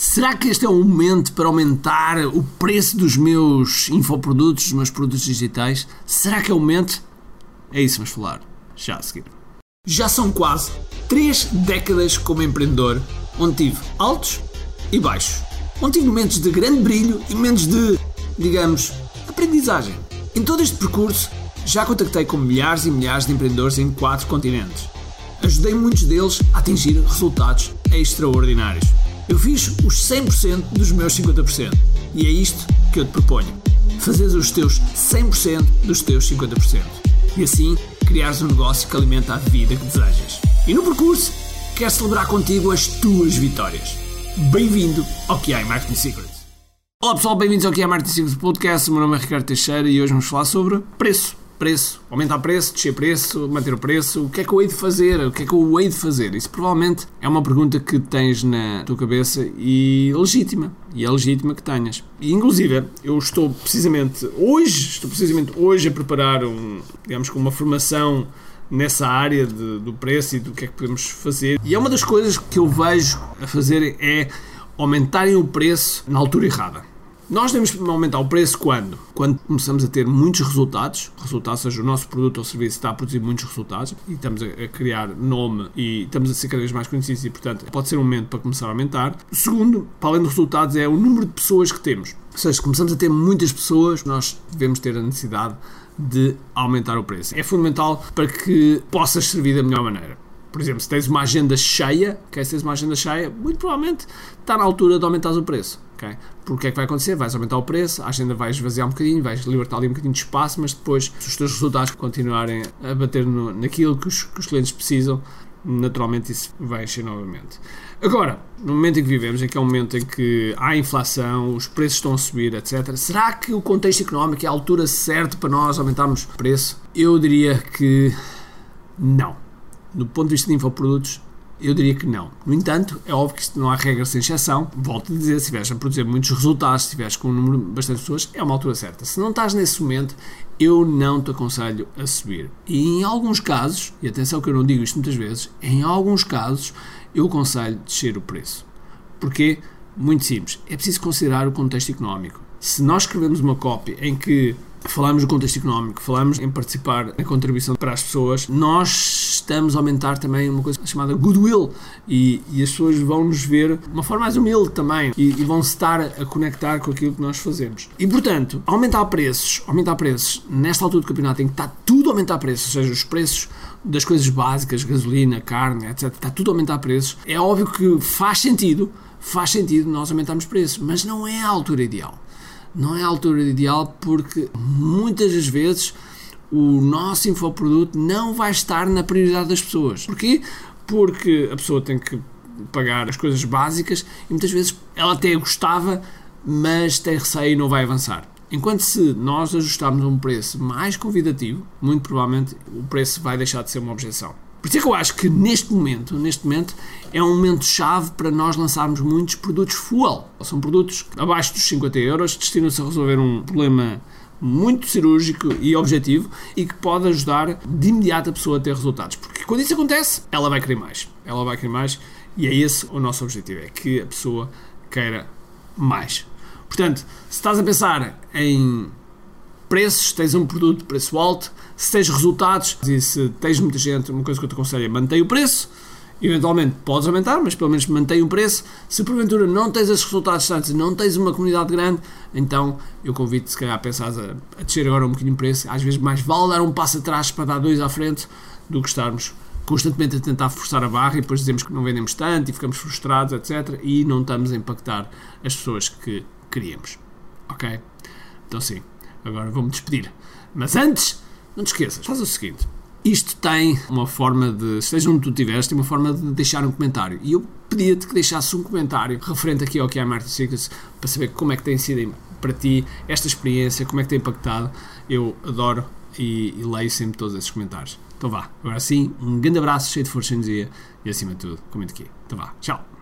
Será 0.00 0.36
que 0.36 0.46
este 0.46 0.64
é 0.64 0.68
o 0.68 0.84
momento 0.84 1.32
para 1.32 1.46
aumentar 1.46 2.24
o 2.28 2.44
preço 2.56 2.96
dos 2.96 3.16
meus 3.16 3.88
infoprodutos, 3.88 4.62
dos 4.62 4.72
meus 4.72 4.90
produtos 4.90 5.22
digitais? 5.22 5.88
Será 6.06 6.40
que 6.40 6.52
é 6.52 6.54
o 6.54 6.60
momento? 6.60 7.02
É 7.72 7.82
isso 7.82 7.94
que 7.94 7.98
vamos 7.98 8.10
falar 8.12 8.40
já 8.76 8.94
a 8.94 9.02
seguir. 9.02 9.24
Já 9.84 10.08
são 10.08 10.30
quase 10.30 10.70
3 11.08 11.48
décadas 11.66 12.16
como 12.16 12.44
empreendedor, 12.44 13.02
onde 13.40 13.56
tive 13.56 13.78
altos 13.98 14.40
e 14.92 15.00
baixos. 15.00 15.42
Onde 15.82 15.94
tive 15.94 16.06
momentos 16.06 16.38
de 16.38 16.48
grande 16.52 16.80
brilho 16.80 17.20
e 17.28 17.34
momentos 17.34 17.66
de, 17.66 17.98
digamos, 18.38 18.92
aprendizagem. 19.28 19.96
Em 20.32 20.44
todo 20.44 20.62
este 20.62 20.76
percurso, 20.76 21.28
já 21.66 21.84
contactei 21.84 22.24
com 22.24 22.36
milhares 22.36 22.86
e 22.86 22.90
milhares 22.92 23.26
de 23.26 23.32
empreendedores 23.32 23.78
em 23.78 23.90
quatro 23.90 24.28
continentes. 24.28 24.88
Ajudei 25.42 25.74
muitos 25.74 26.04
deles 26.04 26.40
a 26.54 26.60
atingir 26.60 27.00
resultados 27.00 27.72
extraordinários. 27.90 28.84
Eu 29.28 29.38
fiz 29.38 29.68
os 29.84 29.94
100% 30.08 30.62
dos 30.72 30.90
meus 30.90 31.14
50%. 31.20 31.74
E 32.14 32.26
é 32.26 32.30
isto 32.30 32.66
que 32.92 33.00
eu 33.00 33.04
te 33.04 33.10
proponho. 33.10 33.52
Fazeres 34.00 34.32
os 34.32 34.50
teus 34.50 34.80
100% 34.80 35.62
dos 35.84 36.00
teus 36.00 36.30
50%. 36.30 36.82
E 37.36 37.44
assim 37.44 37.76
criares 38.06 38.40
um 38.40 38.46
negócio 38.46 38.88
que 38.88 38.96
alimenta 38.96 39.34
a 39.34 39.36
vida 39.36 39.76
que 39.76 39.84
desejas. 39.84 40.40
E 40.66 40.72
no 40.72 40.82
percurso, 40.82 41.30
quero 41.76 41.90
celebrar 41.90 42.26
contigo 42.26 42.70
as 42.70 42.86
tuas 42.86 43.36
vitórias. 43.36 43.98
Bem-vindo 44.50 45.04
ao 45.28 45.38
QI 45.38 45.62
Marketing 45.64 45.94
Secrets. 45.94 46.38
Olá 47.02 47.14
pessoal, 47.14 47.36
bem-vindos 47.36 47.66
ao 47.66 47.72
QI 47.72 47.86
Marketing 47.86 48.14
Secrets 48.14 48.38
Podcast. 48.38 48.90
O 48.90 48.94
meu 48.94 49.02
nome 49.02 49.16
é 49.16 49.20
Ricardo 49.20 49.44
Teixeira 49.44 49.88
e 49.88 50.00
hoje 50.00 50.12
vamos 50.12 50.26
falar 50.26 50.46
sobre 50.46 50.78
preço 50.96 51.36
preço, 51.58 52.00
aumentar 52.10 52.38
preço, 52.38 52.72
descer 52.72 52.94
preço, 52.94 53.48
manter 53.48 53.74
o 53.74 53.78
preço, 53.78 54.24
o 54.24 54.30
que 54.30 54.40
é 54.40 54.44
que 54.44 54.52
eu 54.52 54.62
hei 54.62 54.68
de 54.68 54.74
fazer? 54.74 55.20
O 55.20 55.32
que 55.32 55.42
é 55.42 55.46
que 55.46 55.52
eu 55.52 55.80
hei 55.80 55.88
de 55.88 55.94
fazer? 55.94 56.34
Isso 56.34 56.48
provavelmente 56.48 57.06
é 57.20 57.28
uma 57.28 57.42
pergunta 57.42 57.80
que 57.80 57.98
tens 57.98 58.42
na 58.42 58.84
tua 58.84 58.96
cabeça 58.96 59.46
e 59.58 60.12
legítima. 60.14 60.72
E 60.94 61.04
é 61.04 61.10
legítima 61.10 61.54
que 61.54 61.62
tenhas. 61.62 62.04
E 62.20 62.32
inclusive, 62.32 62.84
eu 63.02 63.18
estou 63.18 63.50
precisamente 63.50 64.28
hoje, 64.36 64.88
estou 64.88 65.10
precisamente 65.10 65.52
hoje 65.56 65.88
a 65.88 65.90
preparar 65.90 66.44
um, 66.44 66.80
digamos 67.02 67.28
com 67.28 67.38
uma 67.38 67.50
formação 67.50 68.26
nessa 68.70 69.06
área 69.06 69.46
de, 69.46 69.78
do 69.78 69.92
preço 69.92 70.36
e 70.36 70.40
do 70.40 70.52
que 70.52 70.64
é 70.64 70.68
que 70.68 70.74
podemos 70.74 71.08
fazer. 71.08 71.58
E 71.64 71.74
é 71.74 71.78
uma 71.78 71.90
das 71.90 72.04
coisas 72.04 72.38
que 72.38 72.58
eu 72.58 72.68
vejo 72.68 73.18
a 73.40 73.46
fazer 73.46 73.96
é 73.98 74.28
aumentarem 74.76 75.34
o 75.34 75.44
preço 75.44 76.04
na 76.06 76.18
altura 76.18 76.46
errada. 76.46 76.97
Nós 77.30 77.52
devemos 77.52 77.78
aumentar 77.90 78.18
o 78.20 78.24
preço 78.24 78.56
quando? 78.56 78.98
Quando 79.14 79.38
começamos 79.40 79.84
a 79.84 79.88
ter 79.88 80.06
muitos 80.06 80.40
resultados, 80.40 81.12
resultados, 81.20 81.60
seja 81.60 81.82
o 81.82 81.84
nosso 81.84 82.08
produto 82.08 82.38
ou 82.38 82.44
serviço 82.44 82.78
está 82.78 82.88
a 82.88 82.94
produzir 82.94 83.20
muitos 83.20 83.44
resultados 83.44 83.94
e 84.08 84.14
estamos 84.14 84.40
a 84.42 84.68
criar 84.68 85.08
nome 85.08 85.68
e 85.76 86.04
estamos 86.04 86.30
a 86.30 86.34
ser 86.34 86.48
cada 86.48 86.60
vez 86.60 86.72
mais 86.72 86.86
conhecidos 86.86 87.22
e, 87.26 87.28
portanto, 87.28 87.66
pode 87.70 87.86
ser 87.86 87.98
um 87.98 88.02
momento 88.02 88.28
para 88.28 88.38
começar 88.38 88.64
a 88.64 88.70
aumentar. 88.70 89.14
Segundo, 89.30 89.86
para 90.00 90.08
além 90.08 90.22
dos 90.22 90.30
resultados, 90.30 90.74
é 90.74 90.88
o 90.88 90.96
número 90.96 91.26
de 91.26 91.32
pessoas 91.32 91.70
que 91.70 91.80
temos. 91.80 92.16
Ou 92.32 92.38
seja, 92.38 92.54
se 92.54 92.62
começamos 92.62 92.94
a 92.94 92.96
ter 92.96 93.10
muitas 93.10 93.52
pessoas, 93.52 94.04
nós 94.04 94.40
devemos 94.50 94.78
ter 94.78 94.96
a 94.96 95.02
necessidade 95.02 95.54
de 95.98 96.34
aumentar 96.54 96.96
o 96.96 97.04
preço. 97.04 97.38
É 97.38 97.42
fundamental 97.42 98.02
para 98.14 98.26
que 98.26 98.82
possas 98.90 99.26
servir 99.26 99.54
da 99.54 99.62
melhor 99.62 99.84
maneira. 99.84 100.16
Por 100.50 100.62
exemplo, 100.62 100.80
se 100.80 100.88
tens 100.88 101.06
uma 101.06 101.20
agenda 101.20 101.58
cheia, 101.58 102.18
se 102.32 102.50
tens 102.52 102.62
uma 102.62 102.72
agenda 102.72 102.96
cheia, 102.96 103.28
muito 103.28 103.58
provavelmente 103.58 104.06
está 104.40 104.56
na 104.56 104.64
altura 104.64 104.98
de 104.98 105.04
aumentares 105.04 105.36
o 105.36 105.42
preço. 105.42 105.87
Okay? 105.98 106.16
Porque 106.44 106.68
é 106.68 106.70
que 106.70 106.76
vai 106.76 106.84
acontecer? 106.84 107.16
Vais 107.16 107.34
aumentar 107.34 107.56
o 107.56 107.62
preço, 107.62 108.02
a 108.02 108.06
agenda 108.06 108.32
vai 108.32 108.50
esvaziar 108.50 108.86
um 108.86 108.90
bocadinho, 108.90 109.20
vais 109.20 109.40
libertar 109.40 109.78
ali 109.78 109.88
um 109.88 109.90
bocadinho 109.90 110.14
de 110.14 110.20
espaço, 110.20 110.60
mas 110.60 110.72
depois, 110.72 111.12
se 111.18 111.28
os 111.28 111.36
teus 111.36 111.52
resultados 111.52 111.90
continuarem 111.90 112.62
a 112.82 112.94
bater 112.94 113.26
no, 113.26 113.52
naquilo 113.52 113.96
que 113.96 114.06
os, 114.06 114.22
que 114.22 114.38
os 114.38 114.46
clientes 114.46 114.70
precisam, 114.70 115.20
naturalmente 115.64 116.30
isso 116.30 116.54
vai 116.60 116.84
encher 116.84 117.04
novamente. 117.04 117.58
Agora, 118.00 118.40
no 118.62 118.74
momento 118.74 119.00
em 119.00 119.02
que 119.02 119.08
vivemos, 119.08 119.42
em 119.42 119.48
que 119.48 119.58
é 119.58 119.60
um 119.60 119.64
momento 119.64 119.96
em 119.96 120.04
que 120.04 120.54
há 120.56 120.76
inflação, 120.76 121.56
os 121.56 121.66
preços 121.66 121.96
estão 121.96 122.14
a 122.14 122.18
subir, 122.18 122.54
etc., 122.54 122.96
será 122.96 123.32
que 123.32 123.52
o 123.52 123.60
contexto 123.60 124.02
económico 124.04 124.46
é 124.46 124.48
a 124.48 124.52
altura 124.52 124.86
certa 124.86 125.36
para 125.36 125.50
nós 125.50 125.80
aumentarmos 125.80 126.24
o 126.24 126.36
preço? 126.36 126.80
Eu 126.94 127.18
diria 127.18 127.58
que 127.58 128.14
não. 128.96 129.36
Do 129.92 130.06
ponto 130.06 130.28
de 130.28 130.34
vista 130.34 130.46
de 130.46 130.54
infoprodutos, 130.54 131.20
eu 131.60 131.74
diria 131.74 131.94
que 131.94 132.06
não. 132.06 132.30
No 132.46 132.54
entanto, 132.54 133.00
é 133.06 133.12
óbvio 133.12 133.36
que 133.36 133.42
isto 133.42 133.58
não 133.58 133.70
há 133.70 133.76
regra 133.76 134.04
sem 134.04 134.20
exceção. 134.20 134.70
Volto 134.76 135.12
a 135.12 135.16
dizer, 135.16 135.34
se 135.34 135.46
estiveres 135.46 135.70
a 135.72 135.74
produzir 135.74 136.04
muitos 136.04 136.30
resultados, 136.30 136.82
se 136.82 136.88
estiveres 136.88 137.16
com 137.16 137.28
um 137.28 137.32
número 137.32 137.58
bastante 137.58 138.00
pessoas, 138.00 138.30
é 138.32 138.42
uma 138.42 138.54
altura 138.54 138.74
certa. 138.74 139.04
Se 139.04 139.18
não 139.18 139.30
estás 139.30 139.54
nesse 139.54 139.82
momento, 139.82 140.14
eu 140.58 140.84
não 140.84 141.20
te 141.20 141.30
aconselho 141.30 141.88
a 141.96 142.06
subir. 142.06 142.50
E 142.66 142.80
em 142.80 143.04
alguns 143.04 143.40
casos, 143.40 143.92
e 144.02 144.08
atenção 144.08 144.40
que 144.40 144.48
eu 144.48 144.54
não 144.54 144.64
digo 144.64 144.82
isto 144.82 144.96
muitas 144.96 145.14
vezes, 145.14 145.50
em 145.60 145.82
alguns 145.82 146.24
casos 146.24 146.72
eu 147.14 147.26
aconselho 147.26 147.80
descer 147.84 148.16
o 148.16 148.20
preço. 148.20 148.64
Porquê? 149.18 149.58
Muito 149.96 150.24
simples. 150.24 150.60
É 150.68 150.76
preciso 150.76 151.00
considerar 151.00 151.48
o 151.48 151.52
contexto 151.52 151.90
económico. 151.90 152.40
Se 152.60 152.82
nós 152.82 153.04
escrevemos 153.04 153.40
uma 153.40 153.54
cópia 153.54 153.96
em 154.00 154.14
que 154.16 154.54
falamos 154.84 155.22
do 155.22 155.28
contexto 155.28 155.58
económico, 155.58 156.00
falamos 156.00 156.38
em 156.38 156.50
participar 156.50 157.12
na 157.16 157.24
contribuição 157.24 157.74
para 157.74 157.92
as 157.92 158.02
pessoas, 158.02 158.48
nós 158.48 159.36
estamos 159.36 159.74
a 159.76 159.78
aumentar 159.78 160.18
também 160.18 160.48
uma 160.48 160.62
coisa 160.62 160.78
chamada 160.84 161.14
goodwill 161.14 161.72
e, 162.06 162.42
e 162.52 162.62
as 162.62 162.70
pessoas 162.70 162.98
vão 162.98 163.24
nos 163.24 163.44
ver 163.44 163.76
de 163.76 163.88
uma 163.88 164.02
forma 164.02 164.24
mais 164.24 164.36
humilde 164.36 164.70
também 164.70 165.12
e, 165.16 165.30
e 165.30 165.44
vão 165.44 165.60
estar 165.60 166.00
a 166.00 166.24
conectar 166.24 166.78
com 166.80 166.90
aquilo 166.90 167.14
que 167.14 167.20
nós 167.20 167.38
fazemos. 167.38 167.88
E 167.98 168.06
portanto, 168.06 168.62
aumentar 168.66 169.04
preços, 169.06 169.62
aumentar 169.66 169.96
preços 169.96 170.44
nesta 170.48 170.84
altura 170.84 171.02
do 171.02 171.08
campeonato 171.08 171.42
em 171.42 171.46
que 171.46 171.52
está 171.52 171.68
tudo 171.84 172.10
a 172.10 172.12
aumentar 172.12 172.38
preços, 172.38 172.74
ou 172.74 172.82
seja, 172.82 172.92
os 172.92 173.04
preços 173.04 173.48
das 173.84 174.04
coisas 174.04 174.28
básicas, 174.28 174.84
gasolina, 174.84 175.40
carne, 175.40 175.86
etc., 175.86 176.12
está 176.12 176.30
tudo 176.30 176.50
a 176.50 176.54
aumentar 176.54 176.78
preços, 176.78 177.16
é 177.26 177.38
óbvio 177.38 177.66
que 177.66 178.00
faz 178.00 178.38
sentido, 178.40 178.90
faz 179.20 179.50
sentido 179.50 179.88
nós 179.90 180.10
aumentarmos 180.10 180.44
preços, 180.44 180.78
mas 180.78 181.04
não 181.04 181.26
é 181.26 181.42
a 181.42 181.48
altura 181.48 181.82
ideal 181.82 182.18
não 182.74 182.96
é 182.96 183.02
a 183.02 183.06
altura 183.06 183.42
ideal 183.42 183.96
porque 184.00 184.48
muitas 184.56 185.32
das 185.32 185.46
vezes 185.46 185.94
o 186.50 186.80
nosso 186.80 187.28
infoproduto 187.28 187.98
não 187.98 188.34
vai 188.34 188.50
estar 188.50 188.86
na 188.86 189.02
prioridade 189.02 189.48
das 189.48 189.60
pessoas. 189.60 190.06
Porquê? 190.06 190.42
Porque 190.86 191.48
a 191.52 191.56
pessoa 191.56 191.80
tem 191.80 191.98
que 191.98 192.18
pagar 192.72 193.08
as 193.08 193.16
coisas 193.16 193.42
básicas 193.44 194.04
e 194.28 194.32
muitas 194.32 194.50
vezes 194.50 194.76
ela 194.96 195.12
até 195.12 195.34
gostava, 195.34 196.02
mas 196.44 196.98
tem 196.98 197.14
receio 197.14 197.52
e 197.52 197.56
não 197.56 197.68
vai 197.68 197.84
avançar. 197.84 198.26
Enquanto 198.50 198.80
se 198.80 199.12
nós 199.12 199.54
ajustarmos 199.54 200.04
um 200.04 200.18
preço 200.18 200.62
mais 200.62 200.96
convidativo, 200.96 201.66
muito 201.82 202.08
provavelmente 202.08 202.56
o 202.74 202.82
preço 202.84 203.20
vai 203.20 203.36
deixar 203.36 203.62
de 203.62 203.70
ser 203.70 203.78
uma 203.78 203.92
objeção. 203.92 204.34
Por 204.60 204.68
isso 204.68 204.78
é 204.78 204.80
que 204.80 204.86
eu 204.86 204.94
acho 204.94 205.14
que 205.14 205.28
neste 205.28 205.72
momento, 205.72 206.16
neste 206.16 206.44
momento, 206.44 206.74
é 207.12 207.22
um 207.22 207.36
momento 207.36 207.64
chave 207.64 208.10
para 208.12 208.30
nós 208.30 208.56
lançarmos 208.56 209.00
muitos 209.00 209.36
produtos 209.36 209.74
full. 209.74 210.24
São 210.42 210.60
produtos 210.60 211.06
abaixo 211.16 211.52
dos 211.52 211.62
50 211.62 211.98
euros, 211.98 212.36
destinam-se 212.36 212.80
a 212.80 212.84
resolver 212.84 213.18
um 213.18 213.42
problema 213.42 214.00
muito 214.40 214.86
cirúrgico 214.86 215.48
e 215.60 215.74
objetivo 215.74 216.30
e 216.56 216.64
que 216.64 216.74
pode 216.74 217.08
ajudar 217.08 217.58
de 217.66 217.88
imediato 217.88 218.30
a 218.30 218.32
pessoa 218.32 218.58
a 218.58 218.60
ter 218.60 218.74
resultados. 218.74 219.16
Porque 219.16 219.44
quando 219.44 219.60
isso 219.60 219.74
acontece, 219.74 220.22
ela 220.30 220.48
vai 220.48 220.60
querer 220.60 220.76
mais. 220.76 221.08
Ela 221.24 221.44
vai 221.44 221.56
querer 221.56 221.68
mais 221.68 221.98
e 222.36 222.46
é 222.46 222.54
esse 222.54 222.86
o 222.86 223.00
nosso 223.00 223.24
objetivo, 223.24 223.60
é 223.60 223.68
que 223.68 224.00
a 224.00 224.06
pessoa 224.06 224.50
queira 224.90 225.28
mais. 225.76 226.24
Portanto, 226.68 226.98
se 226.98 227.06
estás 227.30 227.58
a 227.58 227.62
pensar 227.62 228.20
em 228.34 228.90
preços, 229.68 230.12
tens 230.12 230.34
um 230.34 230.46
produto 230.46 230.78
de 230.78 230.84
preço 230.84 231.18
alto, 231.18 231.52
se 231.76 231.92
tens 231.92 232.08
resultados 232.08 232.78
e 232.86 233.00
se 233.00 233.28
tens 233.40 233.60
muita 233.60 233.78
gente, 233.78 234.10
uma 234.10 234.22
coisa 234.22 234.40
que 234.40 234.44
eu 234.44 234.48
te 234.48 234.54
aconselho 234.54 234.84
é 234.84 234.88
mantém 234.88 235.20
o 235.20 235.26
preço, 235.26 235.70
eventualmente 236.20 236.74
podes 236.84 237.06
aumentar, 237.06 237.40
mas 237.42 237.54
pelo 237.54 237.70
menos 237.70 237.86
mantém 237.86 238.22
o 238.22 238.28
preço. 238.28 238.64
Se 238.88 239.04
porventura 239.04 239.46
não 239.46 239.70
tens 239.70 239.88
esses 239.88 240.04
resultados 240.04 240.50
antes, 240.50 240.72
não 240.72 240.94
tens 240.94 241.16
uma 241.16 241.32
comunidade 241.32 241.70
grande, 241.70 242.00
então 242.34 242.78
eu 243.04 243.14
convido-te 243.14 243.52
se 243.52 243.58
calhar 243.58 243.74
a 243.74 243.78
pensar 243.78 244.08
a, 244.08 244.36
a 244.60 244.62
descer 244.62 244.86
agora 244.86 245.06
um 245.06 245.10
bocadinho 245.10 245.34
o 245.34 245.36
preço. 245.36 245.70
Às 245.70 245.82
vezes 245.82 245.98
mais 245.98 246.20
vale 246.20 246.52
dar 246.52 246.62
um 246.62 246.72
passo 246.72 246.98
atrás 246.98 247.30
para 247.30 247.44
dar 247.44 247.58
dois 247.58 247.80
à 247.80 247.88
frente 247.88 248.28
do 248.68 248.82
que 248.82 248.88
estarmos 248.88 249.32
constantemente 249.64 250.16
a 250.16 250.20
tentar 250.20 250.48
forçar 250.48 250.82
a 250.82 250.88
barra 250.88 251.18
e 251.18 251.20
depois 251.20 251.40
dizemos 251.40 251.62
que 251.62 251.72
não 251.72 251.84
vendemos 251.84 252.14
tanto 252.14 252.50
e 252.50 252.54
ficamos 252.54 252.78
frustrados, 252.78 253.34
etc. 253.34 253.78
E 253.82 254.04
não 254.04 254.22
estamos 254.22 254.50
a 254.50 254.56
impactar 254.56 255.10
as 255.44 255.54
pessoas 255.54 255.88
que 255.88 256.24
queríamos. 256.50 256.98
Ok? 257.50 257.78
Então 258.48 258.60
sim. 258.60 258.82
Agora 259.28 259.50
vou-me 259.50 259.70
despedir. 259.70 260.12
Mas 260.54 260.74
antes, 260.74 261.22
não 261.56 261.62
te 261.62 261.68
esqueças, 261.68 262.04
faz 262.04 262.20
o 262.20 262.26
seguinte. 262.26 262.66
Isto 263.04 263.36
tem 263.36 263.78
uma 263.88 264.06
forma 264.06 264.52
de, 264.52 264.82
seja 264.82 265.08
onde 265.08 265.20
tu 265.20 265.30
estiveres, 265.30 265.66
tem 265.66 265.78
uma 265.78 265.84
forma 265.84 266.12
de 266.12 266.32
deixar 266.32 266.64
um 266.64 266.72
comentário. 266.72 267.20
E 267.22 267.32
eu 267.32 267.46
pedia-te 267.68 268.06
que 268.06 268.14
deixasse 268.14 268.56
um 268.56 268.62
comentário 268.62 269.18
referente 269.20 269.62
aqui 269.62 269.78
ao 269.78 269.88
que 269.88 269.98
é 269.98 270.02
a 270.02 270.06
Martin 270.06 270.28
Secrets 270.28 270.70
para 271.00 271.08
saber 271.08 271.28
como 271.28 271.52
é 271.52 271.56
que 271.56 271.62
tem 271.62 271.78
sido 271.78 272.12
para 272.40 272.52
ti 272.52 272.84
esta 273.06 273.26
experiência, 273.26 273.86
como 273.86 274.00
é 274.00 274.02
que 274.02 274.10
tem 274.10 274.18
impactado. 274.18 274.70
Eu 275.08 275.36
adoro 275.44 275.84
e, 276.18 276.54
e 276.58 276.64
leio 276.64 276.90
sempre 276.90 277.16
todos 277.16 277.34
esses 277.34 277.50
comentários. 277.50 277.98
Então 278.16 278.28
vá, 278.28 278.50
agora 278.64 278.80
sim, 278.80 279.14
um 279.20 279.40
grande 279.40 279.58
abraço, 279.58 279.92
cheio 279.92 280.04
de 280.04 280.10
força 280.10 280.32
e 280.32 280.36
energia 280.36 280.68
e 281.04 281.10
acima 281.10 281.32
de 281.32 281.38
tudo, 281.38 281.58
comente 281.70 281.92
aqui. 281.92 282.06
Então 282.26 282.36
vá, 282.36 282.52
tchau. 282.60 282.97